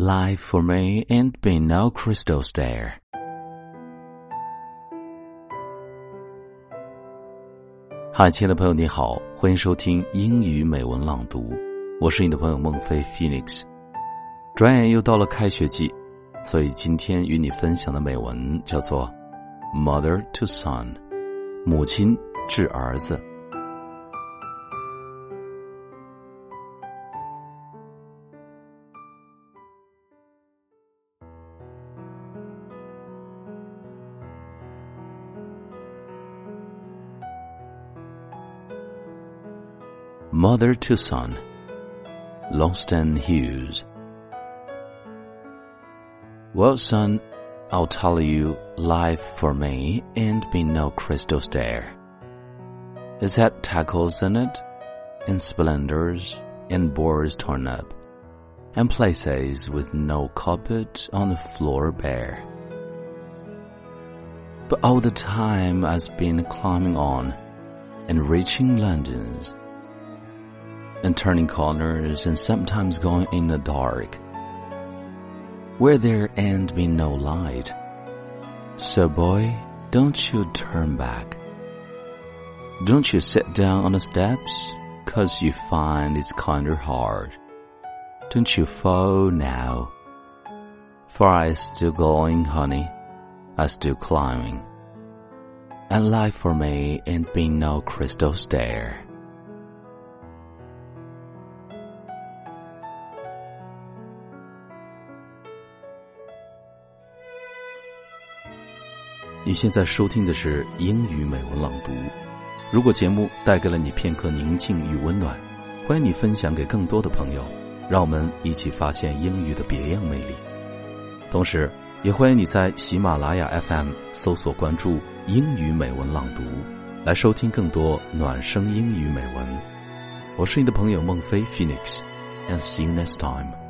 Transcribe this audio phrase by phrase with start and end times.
[0.00, 2.92] Life for me ain't been no crystal stair.
[8.10, 11.52] 嗨，亲爱的朋友，你好，欢迎收听英语美文朗读，
[12.00, 13.60] 我是你的朋友孟非 Phoenix。
[14.54, 15.92] 转眼又到了开学季，
[16.42, 19.06] 所以今天与你分享的美文叫做
[19.78, 20.94] 《Mother to Son》，
[21.66, 22.16] 母亲
[22.48, 23.22] 致儿子。
[40.32, 41.36] Mother to Son,
[42.52, 43.84] Langston Hughes.
[46.54, 47.20] Well, son,
[47.72, 51.92] I'll tell you, life for me ain't been no crystal stair.
[53.20, 54.56] It's had tackles in it,
[55.26, 56.38] and splendors,
[56.70, 57.92] and boards torn up,
[58.76, 62.46] and places with no carpet on the floor bare.
[64.68, 67.34] But all the time I've been climbing on,
[68.06, 69.54] and reaching London's,
[71.02, 74.18] and turning corners and sometimes going in the dark
[75.80, 77.72] where there ain't been no light.
[78.76, 79.56] So boy,
[79.90, 81.38] don't you turn back.
[82.84, 84.72] Don't you sit down on the steps,
[85.06, 87.32] cause you find it's kinda hard.
[88.28, 89.90] Don't you fall now.
[91.08, 92.86] For I still going, honey.
[93.56, 94.62] I still climbing.
[95.88, 99.00] And life for me ain't been no crystal stair.
[109.42, 111.92] 你现在收听的是英语美文朗读。
[112.70, 115.34] 如果节目带给了你片刻宁静与温暖，
[115.88, 117.42] 欢迎你分享给更多的朋友，
[117.88, 120.34] 让我们一起发现英语的别样魅力。
[121.30, 121.70] 同时，
[122.02, 126.42] 也欢迎你在喜马拉雅 FM 搜索关注“英语美文朗读”，
[127.02, 129.46] 来收听更多暖声英语美文。
[130.36, 133.69] 我是你的朋友孟非 Phoenix，and see you next time。